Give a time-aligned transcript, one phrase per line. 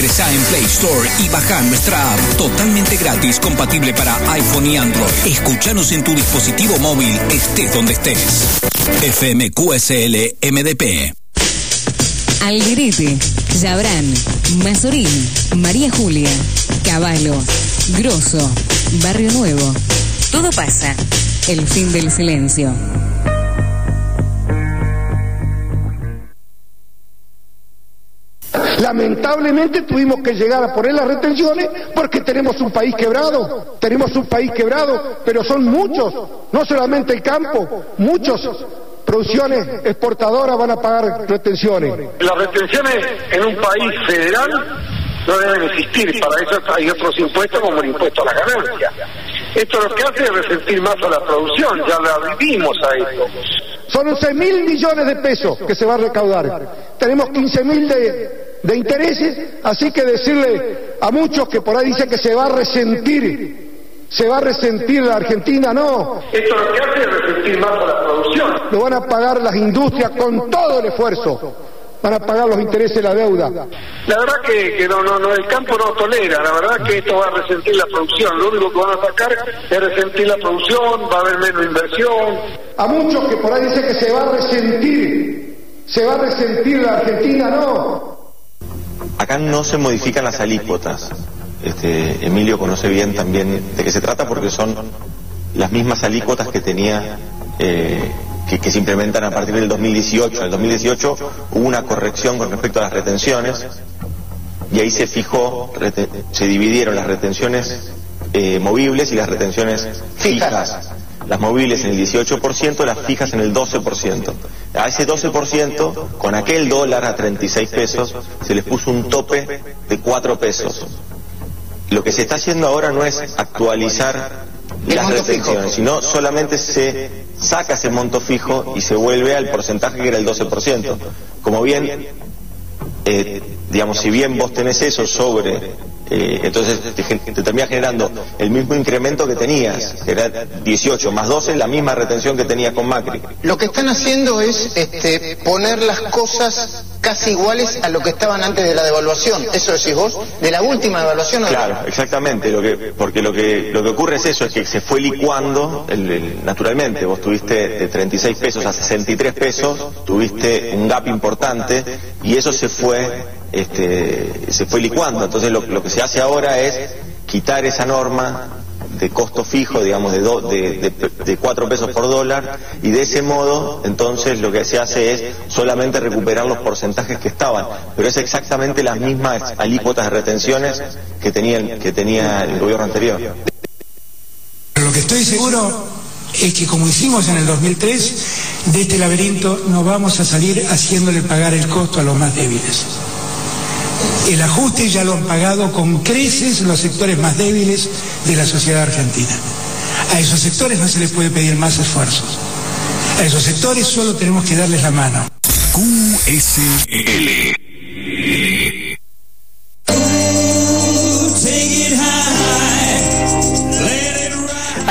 [0.00, 5.12] Ingresá en Play Store y baja nuestra app totalmente gratis, compatible para iPhone y Android.
[5.26, 8.16] Escúchanos en tu dispositivo móvil, estés donde estés.
[9.02, 11.12] FMQSL MDP.
[12.40, 13.18] Alderete,
[13.60, 14.14] Yabrán,
[14.64, 16.30] Mazorín, María Julia,
[16.82, 17.34] Caballo,
[17.98, 18.50] Grosso,
[19.02, 19.74] Barrio Nuevo.
[20.32, 20.96] Todo pasa.
[21.46, 22.72] El fin del silencio.
[28.80, 34.26] Lamentablemente tuvimos que llegar a poner las retenciones porque tenemos un país quebrado, tenemos un
[34.26, 36.14] país quebrado, pero son muchos,
[36.50, 38.40] no solamente el campo, muchos
[39.04, 41.92] producciones exportadoras van a pagar retenciones.
[42.20, 44.48] Las retenciones en un país federal
[45.26, 48.92] no deben existir, para eso hay otros impuestos como el impuesto a la ganancia.
[49.54, 53.26] Esto lo que hace es resentir más a la producción, ya la vivimos a esto.
[53.88, 56.96] Son 11 mil millones de pesos que se va a recaudar.
[56.98, 62.08] Tenemos 15 mil de, de intereses, así que decirle a muchos que por ahí dicen
[62.08, 66.20] que se va a resentir, se va a resentir la Argentina, no.
[66.32, 68.52] Esto lo que hace es resentir más la producción.
[68.72, 71.54] Lo van a pagar las industrias con todo el esfuerzo.
[72.02, 73.50] Van a pagar los intereses de la deuda.
[74.06, 77.16] La verdad que, que no, no, no, el campo no tolera, la verdad que esto
[77.16, 79.36] va a resentir la producción, lo único que van a sacar
[79.68, 82.38] es resentir la producción, va a haber menos inversión.
[82.78, 86.78] A muchos que por ahí dicen que se va a resentir, se va a resentir
[86.78, 88.09] la Argentina, no.
[89.20, 91.10] Acá no se modifican las alícuotas.
[91.62, 94.74] Este, Emilio conoce bien también de qué se trata porque son
[95.54, 97.18] las mismas alícuotas que tenía
[97.58, 98.10] eh,
[98.48, 100.38] que, se implementan a partir del 2018.
[100.38, 101.16] En el 2018
[101.50, 103.62] hubo una corrección con respecto a las retenciones
[104.72, 105.70] y ahí se fijó,
[106.32, 107.90] se dividieron las retenciones
[108.32, 110.92] eh, movibles y las retenciones fijas.
[111.28, 114.32] Las movibles en el 18%, las fijas en el 12%.
[114.74, 119.98] A ese 12%, con aquel dólar a 36 pesos, se les puso un tope de
[119.98, 120.86] 4 pesos.
[121.90, 124.44] Lo que se está haciendo ahora no es actualizar
[124.86, 130.08] las retenciones, sino solamente se saca ese monto fijo y se vuelve al porcentaje que
[130.08, 130.96] era el 12%.
[131.42, 132.06] Como bien,
[133.04, 135.72] eh, digamos, si bien vos tenés eso sobre
[136.10, 141.28] eh, entonces te, te, termina generando el mismo incremento que tenías, que era 18 más
[141.28, 143.22] 12, la misma retención que tenías con Macri.
[143.42, 148.42] Lo que están haciendo es este, poner las cosas casi iguales a lo que estaban
[148.42, 149.46] antes de la devaluación.
[149.52, 151.44] Eso decís vos, de la última devaluación.
[151.44, 152.50] Claro, exactamente.
[152.50, 155.86] Lo que, porque lo que, lo que ocurre es eso, es que se fue licuando
[155.88, 157.06] el, el, naturalmente.
[157.06, 161.84] Vos tuviste de 36 pesos a 63 pesos, tuviste un gap importante
[162.24, 165.24] y eso se fue este, se fue licuando.
[165.24, 166.90] Entonces lo, lo, que se hace ahora es
[167.26, 168.60] quitar esa norma
[168.98, 173.02] de costo fijo, digamos, de, do, de, de, de, cuatro pesos por dólar, y de
[173.02, 177.66] ese modo, entonces, lo que se hace es solamente recuperar los porcentajes que estaban,
[177.96, 180.82] pero es exactamente las mismas alícuotas de retenciones
[181.22, 183.20] que tenía, que tenía el gobierno anterior.
[184.74, 185.86] Lo que estoy seguro
[186.40, 188.14] es que como hicimos en el 2003,
[188.66, 192.84] de este laberinto no vamos a salir haciéndole pagar el costo a los más débiles.
[194.30, 197.88] El ajuste ya lo han pagado con creces los sectores más débiles
[198.26, 199.36] de la sociedad argentina.
[200.14, 202.38] A esos sectores no se les puede pedir más esfuerzos.
[203.18, 205.26] A esos sectores solo tenemos que darles la mano.
[205.72, 207.56] QSL.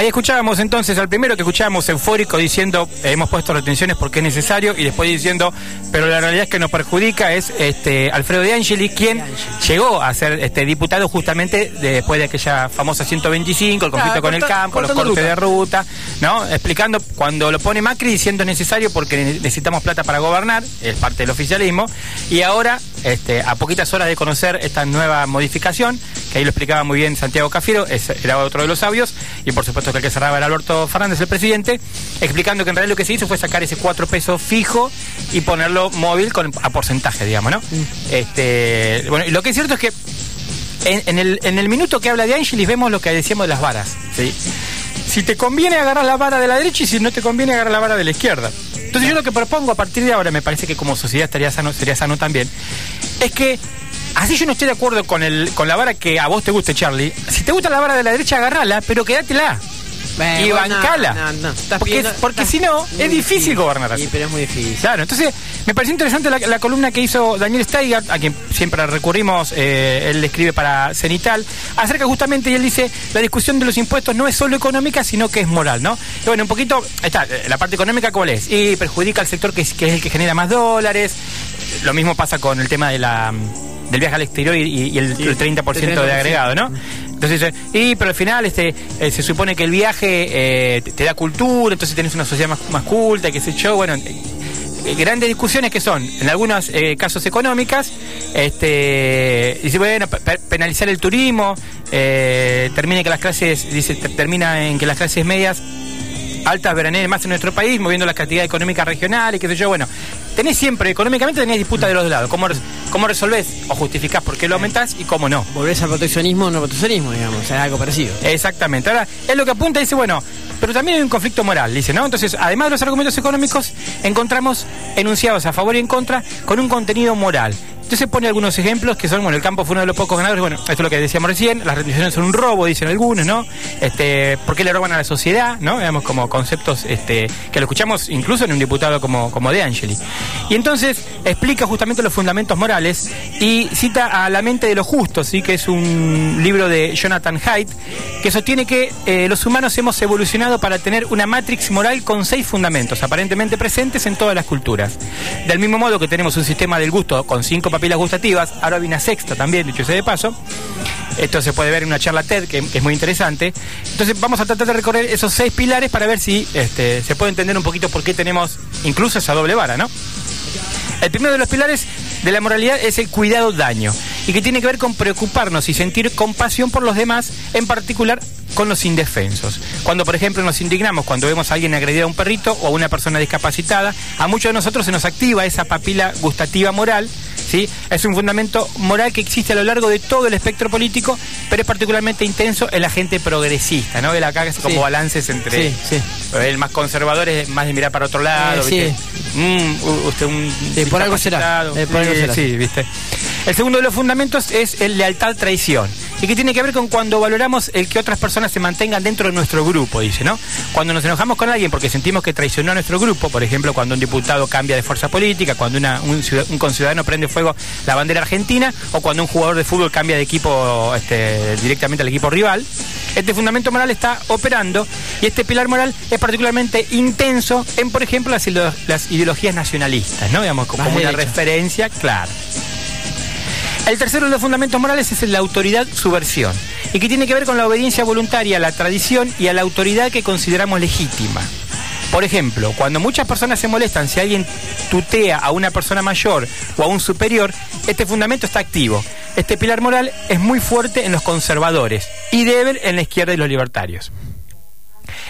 [0.09, 4.83] Escuchábamos entonces al primero que escuchábamos eufórico diciendo hemos puesto retenciones porque es necesario y
[4.83, 5.53] después diciendo
[5.91, 9.23] pero la realidad es que nos perjudica es este Alfredo De Angeli quien
[9.67, 14.39] llegó a ser este diputado justamente después de aquella famosa 125 el conflicto claro, con
[14.39, 15.21] corta, el campo los cortes ruta.
[15.21, 15.85] de ruta
[16.21, 20.95] no explicando cuando lo pone Macri diciendo es necesario porque necesitamos plata para gobernar es
[20.95, 21.85] parte del oficialismo
[22.31, 25.99] y ahora este, a poquitas horas de conocer esta nueva modificación
[26.31, 27.85] que ahí lo explicaba muy bien Santiago Cafiero
[28.23, 29.13] era otro de los sabios
[29.45, 31.79] y por supuesto que el que cerraba era Alberto Fernández, el presidente,
[32.21, 34.91] explicando que en realidad lo que se hizo fue sacar ese 4 pesos fijo
[35.31, 37.59] y ponerlo móvil con, a porcentaje, digamos, ¿no?
[37.59, 37.85] Mm.
[38.11, 39.91] Este, bueno, y lo que es cierto es que
[40.85, 43.49] en, en, el, en el minuto que habla de Angelis vemos lo que decíamos de
[43.49, 44.33] las varas, ¿sí?
[45.09, 47.71] Si te conviene agarrar la vara de la derecha y si no te conviene agarrar
[47.71, 48.51] la vara de la izquierda.
[48.75, 51.49] Entonces yo lo que propongo a partir de ahora, me parece que como sociedad estaría
[51.49, 52.47] sano, sería sano también,
[53.19, 53.59] es que
[54.15, 56.51] Así yo no estoy de acuerdo con, el, con la vara que a vos te
[56.51, 57.13] guste, Charlie.
[57.29, 59.59] Si te gusta la vara de la derecha, agarrala, pero quédatela.
[60.19, 61.13] Y bancala.
[61.13, 61.53] No, no, no.
[61.69, 64.03] Porque, pidiendo, porque si no, es difícil, difícil gobernar así.
[64.03, 64.75] Sí, pero es muy difícil.
[64.75, 65.33] Claro, entonces
[65.65, 70.09] me pareció interesante la, la columna que hizo Daniel Steigart, a quien siempre recurrimos, eh,
[70.11, 71.45] él escribe para Cenital,
[71.75, 75.29] acerca justamente, y él dice, la discusión de los impuestos no es solo económica, sino
[75.29, 75.97] que es moral, ¿no?
[76.23, 78.49] Y bueno, un poquito, está, la parte económica, ¿cuál es?
[78.49, 81.15] Y perjudica al sector que es, que es el que genera más dólares.
[81.83, 83.33] Lo mismo pasa con el tema de la
[83.89, 86.71] del viaje al exterior y, y el, el 30%, de agregado, ¿no?
[87.21, 90.27] Entonces, eh, y pero al final este eh, se supone que el viaje
[90.77, 93.95] eh, te, da cultura, entonces tenés una sociedad más, más culta, qué sé yo, bueno,
[93.95, 97.91] eh, grandes discusiones que son, en algunos casos económicas,
[98.33, 101.55] este, dice, bueno, pe- pe- penalizar el turismo,
[101.89, 105.61] termina que las clases, dice, ter- termina en que las clases medias
[106.45, 109.67] altas veranean más en nuestro país, moviendo la actividad económica regional y qué sé yo,
[109.67, 109.87] bueno,
[110.35, 114.23] tenés siempre, económicamente tenés disputa de los dos lados, ¿cómo, res- cómo resolvés o justificás
[114.23, 115.45] por qué lo aumentás y cómo no?
[115.53, 118.13] Volvés al proteccionismo o no proteccionismo, digamos, sea, algo parecido.
[118.23, 118.89] Exactamente.
[118.89, 120.23] Ahora, es lo que apunta y dice, bueno,
[120.59, 122.05] pero también hay un conflicto moral, dice, ¿no?
[122.05, 124.65] Entonces, además de los argumentos económicos, encontramos
[124.95, 127.53] enunciados a favor y en contra con un contenido moral.
[127.89, 130.41] Entonces pone algunos ejemplos que son, bueno, el campo fue uno de los pocos ganadores,
[130.41, 133.47] bueno, esto es lo que decíamos recién, las retenciones son un robo, dicen algunos, ¿no?
[133.81, 135.57] Este, ¿por qué le roban a la sociedad?
[135.59, 135.79] ¿No?
[135.79, 139.97] Digamos, como conceptos este, que lo escuchamos incluso en un diputado como, como De Angeli.
[140.51, 145.25] Y entonces explica justamente los fundamentos morales y cita a La mente de los justos,
[145.25, 145.41] ¿sí?
[145.41, 147.69] que es un libro de Jonathan Haidt,
[148.21, 152.45] que sostiene que eh, los humanos hemos evolucionado para tener una matrix moral con seis
[152.45, 154.99] fundamentos, aparentemente presentes en todas las culturas.
[155.47, 158.85] Del mismo modo que tenemos un sistema del gusto con cinco papilas gustativas, ahora hay
[158.85, 160.35] una sexta también, dicho sea de paso.
[161.17, 163.53] Esto se puede ver en una charla TED que, que es muy interesante.
[163.91, 167.29] Entonces vamos a tratar de recorrer esos seis pilares para ver si este, se puede
[167.29, 169.89] entender un poquito por qué tenemos incluso esa doble vara, ¿no?
[171.01, 171.85] El primero de los pilares
[172.23, 173.93] de la moralidad es el cuidado daño
[174.27, 178.19] y que tiene que ver con preocuparnos y sentir compasión por los demás, en particular
[178.59, 179.61] con los indefensos.
[179.83, 182.69] Cuando, por ejemplo, nos indignamos cuando vemos a alguien agredir a un perrito o a
[182.71, 187.07] una persona discapacitada, a muchos de nosotros se nos activa esa papila gustativa moral,
[187.49, 187.69] ¿sí?
[187.89, 191.17] Es un fundamento moral que existe a lo largo de todo el espectro político,
[191.49, 194.13] pero es particularmente intenso en la gente progresista, ¿no?
[194.13, 194.81] Él acá hace como Sí.
[194.81, 196.01] balances entre Sí, sí.
[196.37, 198.93] el más conservador es más de mirar para otro lado, Eh.
[198.93, 198.95] ¿viste?
[199.35, 200.51] Mm, usted un
[200.89, 201.63] por algo será.
[201.77, 202.33] Eh, por algo será.
[202.33, 202.85] sí, ¿viste?
[203.45, 205.89] El segundo de los fundamentos es el lealtad-traición.
[206.21, 209.27] Y que tiene que ver con cuando valoramos el que otras personas se mantengan dentro
[209.29, 210.37] de nuestro grupo, dice, ¿no?
[210.73, 213.93] Cuando nos enojamos con alguien porque sentimos que traicionó a nuestro grupo, por ejemplo, cuando
[213.95, 217.55] un diputado cambia de fuerza política, cuando una- un, un conciudadano prende fuego
[217.87, 222.09] la bandera argentina, o cuando un jugador de fútbol cambia de equipo este, directamente al
[222.09, 222.63] equipo rival,
[223.15, 224.85] este fundamento moral está operando
[225.21, 228.45] y este pilar moral es particularmente intenso en, por ejemplo, las,
[229.09, 230.41] ideologías nacionalistas, ¿no?
[230.41, 231.17] Digamos, como Más una derecha.
[231.25, 232.27] referencia clara.
[233.87, 236.53] El tercero de los fundamentos morales es la autoridad subversión
[236.93, 239.61] y que tiene que ver con la obediencia voluntaria a la tradición y a la
[239.61, 241.41] autoridad que consideramos legítima.
[242.11, 244.45] Por ejemplo, cuando muchas personas se molestan si alguien
[244.89, 246.47] tutea a una persona mayor
[246.77, 247.53] o a un superior,
[247.87, 249.03] este fundamento está activo.
[249.35, 253.37] Este pilar moral es muy fuerte en los conservadores y débil en la izquierda y
[253.37, 254.11] los libertarios.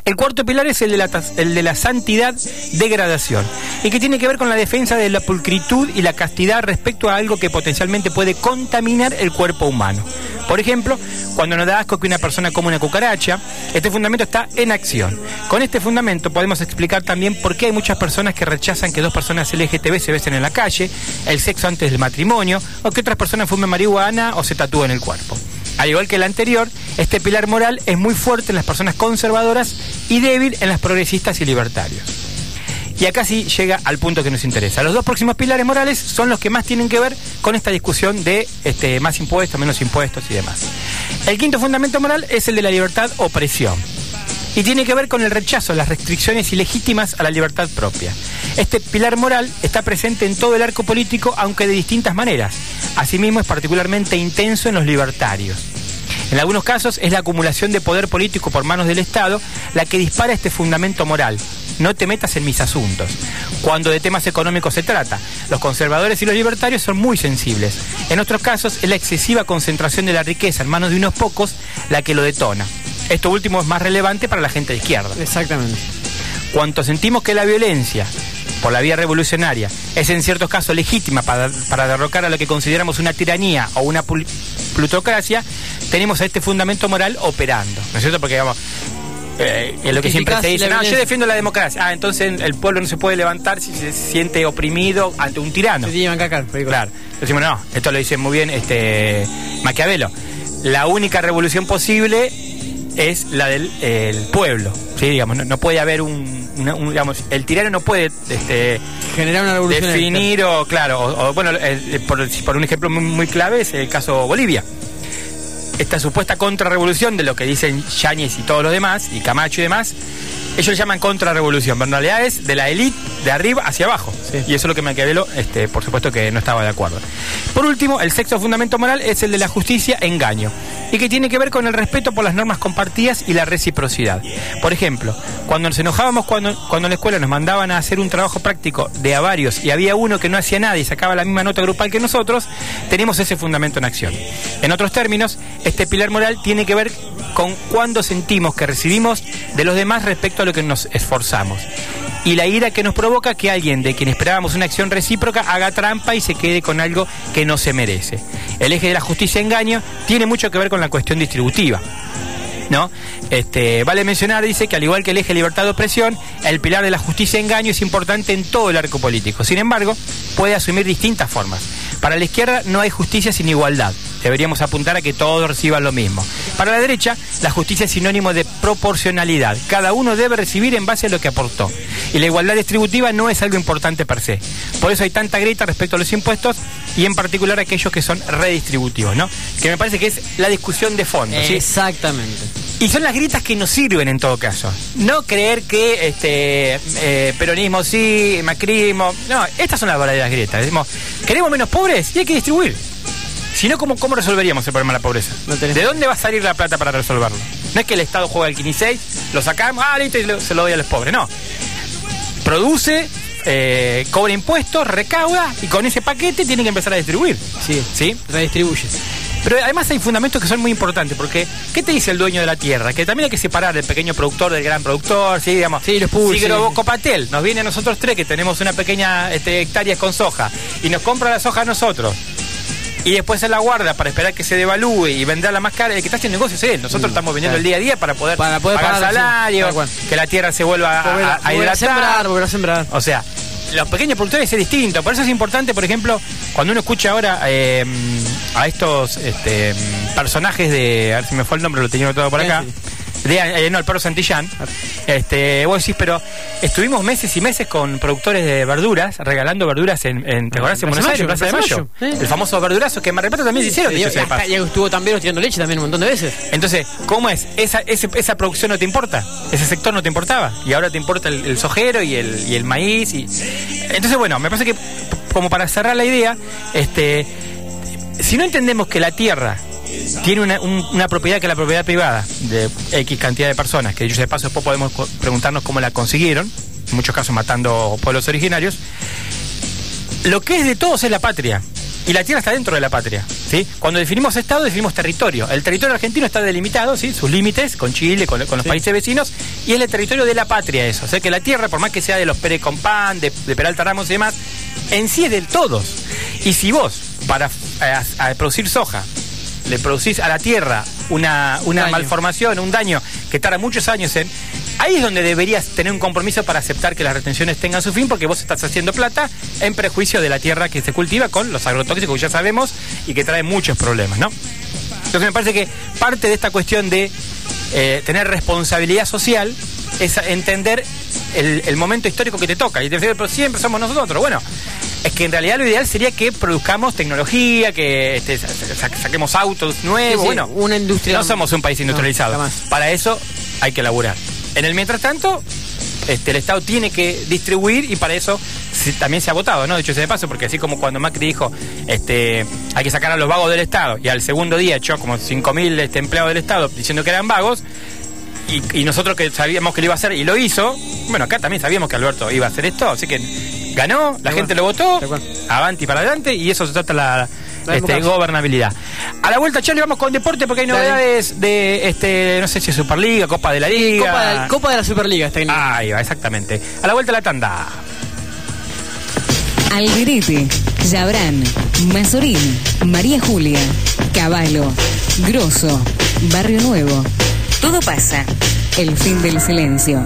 [0.06, 2.34] El cuarto pilar es el de, la, el de la santidad
[2.74, 3.46] degradación
[3.84, 7.10] y que tiene que ver con la defensa de la pulcritud y la castidad respecto
[7.10, 10.04] a algo que potencialmente puede contaminar el cuerpo humano.
[10.48, 10.98] Por ejemplo,
[11.36, 13.40] cuando nos da asco que una persona come una cucaracha,
[13.72, 15.20] este fundamento está en acción.
[15.48, 19.14] Con este fundamento podemos explicar también por qué hay muchas personas que rechazan que dos
[19.14, 20.90] personas LGTB se besen en la calle,
[21.28, 25.00] el sexo antes del matrimonio, o que otras personas fumen marihuana o se tatúen el
[25.00, 25.38] cuerpo.
[25.80, 29.76] Al igual que el anterior, este pilar moral es muy fuerte en las personas conservadoras
[30.10, 32.04] y débil en las progresistas y libertarios.
[33.00, 34.84] Y acá sí llega al punto que nos interesa.
[34.84, 38.26] Los dos próximos pilares morales son los que más tienen que ver con esta discusión
[38.26, 40.64] de este, más impuestos, menos impuestos y demás.
[41.28, 43.80] El quinto fundamento moral es el de la libertad opresión.
[44.56, 48.14] Y tiene que ver con el rechazo a las restricciones ilegítimas a la libertad propia.
[48.58, 52.56] Este pilar moral está presente en todo el arco político, aunque de distintas maneras.
[52.96, 55.58] Asimismo, es particularmente intenso en los libertarios.
[56.32, 59.42] En algunos casos es la acumulación de poder político por manos del Estado
[59.74, 61.38] la que dispara este fundamento moral.
[61.80, 63.10] No te metas en mis asuntos.
[63.62, 65.18] Cuando de temas económicos se trata,
[65.50, 67.80] los conservadores y los libertarios son muy sensibles.
[68.10, 71.56] En otros casos es la excesiva concentración de la riqueza en manos de unos pocos
[71.90, 72.66] la que lo detona.
[73.10, 75.10] Esto último es más relevante para la gente de izquierda.
[75.20, 75.80] Exactamente.
[76.54, 78.06] Cuanto sentimos que la violencia
[78.62, 82.48] por la vía revolucionaria es en ciertos casos legítima para, para derrocar a lo que
[82.48, 84.04] consideramos una tiranía o una
[84.76, 85.44] plutocracia,
[85.92, 87.82] tenemos a este fundamento moral operando.
[87.92, 88.20] ¿No es cierto?
[88.20, 88.58] Porque digamos,
[89.40, 91.00] eh, es lo que siempre se dice, no, yo violencia".
[91.00, 91.86] defiendo la democracia.
[91.86, 95.88] Ah, entonces el pueblo no se puede levantar si se siente oprimido ante un tirano.
[95.90, 96.78] Se bancar, película.
[96.78, 96.92] Claro.
[97.22, 99.26] Decimos, no, esto lo dice muy bien este
[99.64, 100.12] Maquiavelo.
[100.64, 102.32] La única revolución posible
[103.00, 104.72] es la del el pueblo.
[105.00, 105.10] ¿sí?
[105.10, 108.80] Digamos, no, no puede haber un, una- un- digamos, el tirano no puede este,
[109.16, 109.86] Generar una revolución.
[109.92, 111.52] definir o, claro, o, o, bueno,
[112.08, 114.64] por, por un ejemplo muy, muy clave es el caso Bolivia.
[115.78, 119.64] Esta supuesta contrarrevolución de lo que dicen Yáñez y todos los demás, y Camacho y
[119.64, 119.94] demás,
[120.60, 124.14] ellos le llaman contrarrevolución, pero en realidad es de la élite de arriba hacia abajo.
[124.46, 127.00] Y eso es lo que Maquiavelo, este, por supuesto que no estaba de acuerdo.
[127.54, 130.52] Por último, el sexto fundamento moral es el de la justicia engaño,
[130.92, 134.22] y que tiene que ver con el respeto por las normas compartidas y la reciprocidad.
[134.62, 135.16] Por ejemplo,
[135.48, 138.90] cuando nos enojábamos cuando, cuando en la escuela nos mandaban a hacer un trabajo práctico
[139.00, 141.62] de a varios y había uno que no hacía nada y sacaba la misma nota
[141.62, 142.48] grupal que nosotros,
[142.90, 144.14] tenemos ese fundamento en acción.
[144.62, 146.92] En otros términos, este pilar moral tiene que ver
[147.40, 149.24] con cuando sentimos que recibimos
[149.56, 151.62] de los demás respecto a lo que nos esforzamos.
[152.26, 155.72] Y la ira que nos provoca que alguien de quien esperábamos una acción recíproca haga
[155.72, 158.20] trampa y se quede con algo que no se merece.
[158.60, 161.80] El eje de la justicia-engaño tiene mucho que ver con la cuestión distributiva.
[162.70, 162.92] ¿no?
[163.30, 166.84] Este, vale mencionar, dice, que al igual que el eje libertad de opresión, el pilar
[166.84, 169.46] de la justicia-engaño es importante en todo el arco político.
[169.46, 169.96] Sin embargo,
[170.36, 171.62] puede asumir distintas formas.
[172.02, 173.94] Para la izquierda no hay justicia sin igualdad.
[174.24, 176.26] Deberíamos apuntar a que todos reciban lo mismo.
[176.58, 179.58] Para la derecha, la justicia es sinónimo de proporcionalidad.
[179.68, 181.72] Cada uno debe recibir en base a lo que aportó.
[182.14, 184.40] Y la igualdad distributiva no es algo importante per se.
[184.82, 186.58] Por eso hay tanta grieta respecto a los impuestos
[186.98, 189.30] y en particular aquellos que son redistributivos, ¿no?
[189.62, 191.38] Que me parece que es la discusión de fondo.
[191.46, 191.54] ¿sí?
[191.54, 192.42] Exactamente.
[192.80, 194.72] Y son las grietas que nos sirven en todo caso.
[194.96, 199.14] No creer que este eh, peronismo sí, macrismo.
[199.28, 200.62] No, estas son las verdaderas grietas.
[200.62, 200.88] Decimos,
[201.28, 202.76] queremos menos pobres y hay que distribuir.
[203.60, 205.34] Si no, ¿cómo, ¿cómo resolveríamos el problema de la pobreza?
[205.46, 207.36] ¿De dónde va a salir la plata para resolverlo?
[207.74, 208.98] No es que el Estado juega el 15
[209.34, 211.12] lo sacamos, ah, listo, y se lo doy a los pobres.
[211.12, 211.28] No.
[212.46, 213.10] Produce,
[213.44, 217.38] eh, cobra impuestos, recauda y con ese paquete tiene que empezar a distribuir.
[217.68, 217.84] Sí.
[217.94, 218.16] ¿Sí?
[218.30, 218.88] Redistribuye.
[219.44, 222.48] Pero además hay fundamentos que son muy importantes, porque ¿qué te dice el dueño de
[222.48, 222.94] la tierra?
[222.94, 225.56] Que también hay que separar el pequeño productor del gran productor, ¿sí?
[225.56, 226.46] Digamos, Sí, los si sí.
[226.46, 230.50] Grobocopatel nos viene a nosotros tres, que tenemos una pequeña este, hectárea con soja,
[230.82, 232.16] y nos compra la soja a nosotros,
[233.06, 236.02] y después se la guarda para esperar que se devalúe y venderla más cara, el
[236.02, 236.82] que está haciendo negocio es él.
[236.82, 237.60] Nosotros estamos vendiendo claro.
[237.60, 239.90] el día a día para poder, Mm, Para poder pagar pagar, sí, salario, tal cual.
[240.10, 241.78] que la tierra se vuelva a, Volver a, a- a volver a hidratar.
[241.78, 242.86] sembrar, volver a sembrar.
[242.92, 243.24] O sea,
[243.74, 245.04] los pequeños productores es distinto.
[245.04, 246.20] Por eso es importante, por ejemplo,
[246.54, 247.86] cuando uno escucha ahora eh,
[248.56, 249.76] a estos este,
[250.16, 251.14] personajes de.
[251.14, 252.64] A ver si me fue el nombre, lo tenía todo por acá.
[253.30, 254.50] De, eh, no, el perro Santillán.
[255.08, 256.22] Este, vos decís, pero
[256.62, 260.82] estuvimos meses y meses con productores de verduras, regalando verduras en, en, ¿te acordás?
[260.84, 261.88] en Buenos Aires, en Plaza de Mayo.
[262.02, 264.46] El famoso verdurazo que en Mar del Plata también se hicieron, Sí, dicho y hasta-
[264.48, 266.34] y estuvo también tirando leche también un montón de veces.
[266.52, 267.48] Entonces, ¿cómo es?
[267.56, 269.24] Esa, esa producción no te importa.
[269.52, 270.52] Ese sector no te importaba.
[270.66, 273.14] Y ahora te importa el, el sojero y el, y el maíz.
[273.14, 273.28] Y...
[273.90, 274.76] Entonces, bueno, me parece que,
[275.34, 276.36] como para cerrar la idea,
[276.74, 277.26] este,
[278.20, 279.58] si no entendemos que la tierra
[280.24, 283.96] tiene una, un- una propiedad que es la propiedad privada de X cantidad de personas,
[283.96, 286.52] que dicho de paso después podemos preguntarnos cómo la consiguieron,
[286.90, 288.78] en muchos casos matando pueblos originarios,
[290.26, 291.62] lo que es de todos es la patria.
[292.08, 293.24] Y la tierra está dentro de la patria.
[293.52, 293.68] ¿sí?
[293.78, 295.48] Cuando definimos Estado, definimos territorio.
[295.52, 297.14] El territorio argentino está delimitado, ¿sí?
[297.14, 299.32] sus límites, con Chile, con, con los países vecinos,
[299.68, 301.06] y es el territorio de la patria eso.
[301.06, 303.56] O sea que la tierra, por más que sea de los Pérez Compán, de, de
[303.56, 304.34] Peralta Ramos y demás,
[304.90, 305.86] en sí es del todos.
[306.46, 307.46] Y si vos, para
[307.82, 309.04] eh, a- a producir soja,
[309.70, 311.92] le producís a la tierra una, una Daño.
[311.92, 314.30] malformación, un daño que tarda muchos años en.
[314.80, 318.08] Ahí es donde deberías tener un compromiso para aceptar que las retenciones tengan su fin,
[318.08, 321.68] porque vos estás haciendo plata en prejuicio de la tierra que se cultiva con los
[321.68, 322.74] agrotóxicos que ya sabemos
[323.06, 324.30] y que trae muchos problemas, ¿no?
[325.06, 325.68] Entonces me parece que
[326.00, 327.12] parte de esta cuestión de
[327.74, 329.54] eh, tener responsabilidad social
[330.00, 330.84] es entender
[331.36, 332.82] el, el momento histórico que te toca.
[332.84, 334.20] Y te decís, pero siempre somos nosotros.
[334.22, 334.42] Bueno,
[335.04, 339.36] es que en realidad lo ideal sería que produzcamos tecnología, que este, sa- sa- saquemos
[339.36, 340.12] autos nuevos.
[340.14, 342.34] Sí, sí, bueno, una industria- No somos un país industrializado.
[342.70, 343.18] Para eso
[343.62, 344.16] hay que laburar.
[344.56, 345.42] En el mientras tanto,
[346.08, 348.40] este, el Estado tiene que distribuir y para eso
[348.98, 349.78] también se ha votado, ¿no?
[349.78, 351.52] Dicho sea de paso, porque así como cuando Macri dijo,
[351.88, 355.18] este, hay que sacar a los vagos del Estado y al segundo día echó como
[355.18, 357.64] 5.000 este, empleados del Estado diciendo que eran vagos
[358.48, 360.76] y, y nosotros que sabíamos que lo iba a hacer y lo hizo,
[361.10, 363.20] bueno, acá también sabíamos que Alberto iba a hacer esto, así que
[363.80, 365.00] ganó, la gente lo votó,
[365.48, 367.30] avanti para adelante y eso se trata la,
[367.66, 368.74] La este, gobernabilidad.
[369.24, 370.80] A la vuelta, Charlie, vamos con deporte porque hay Dale.
[370.80, 374.06] novedades de, este, no sé si es Superliga, Copa de la Liga.
[374.06, 376.62] Copa de, Copa de la Superliga está en Ahí va, exactamente.
[376.84, 377.68] A la vuelta la tanda.
[379.74, 380.48] Alderete,
[380.90, 381.42] Yabrán,
[381.94, 383.60] Mazorín, María Julia,
[384.14, 384.66] Caballo,
[385.28, 385.82] Grosso,
[386.34, 387.04] Barrio Nuevo.
[387.62, 388.26] Todo pasa.
[388.78, 390.02] El fin del silencio.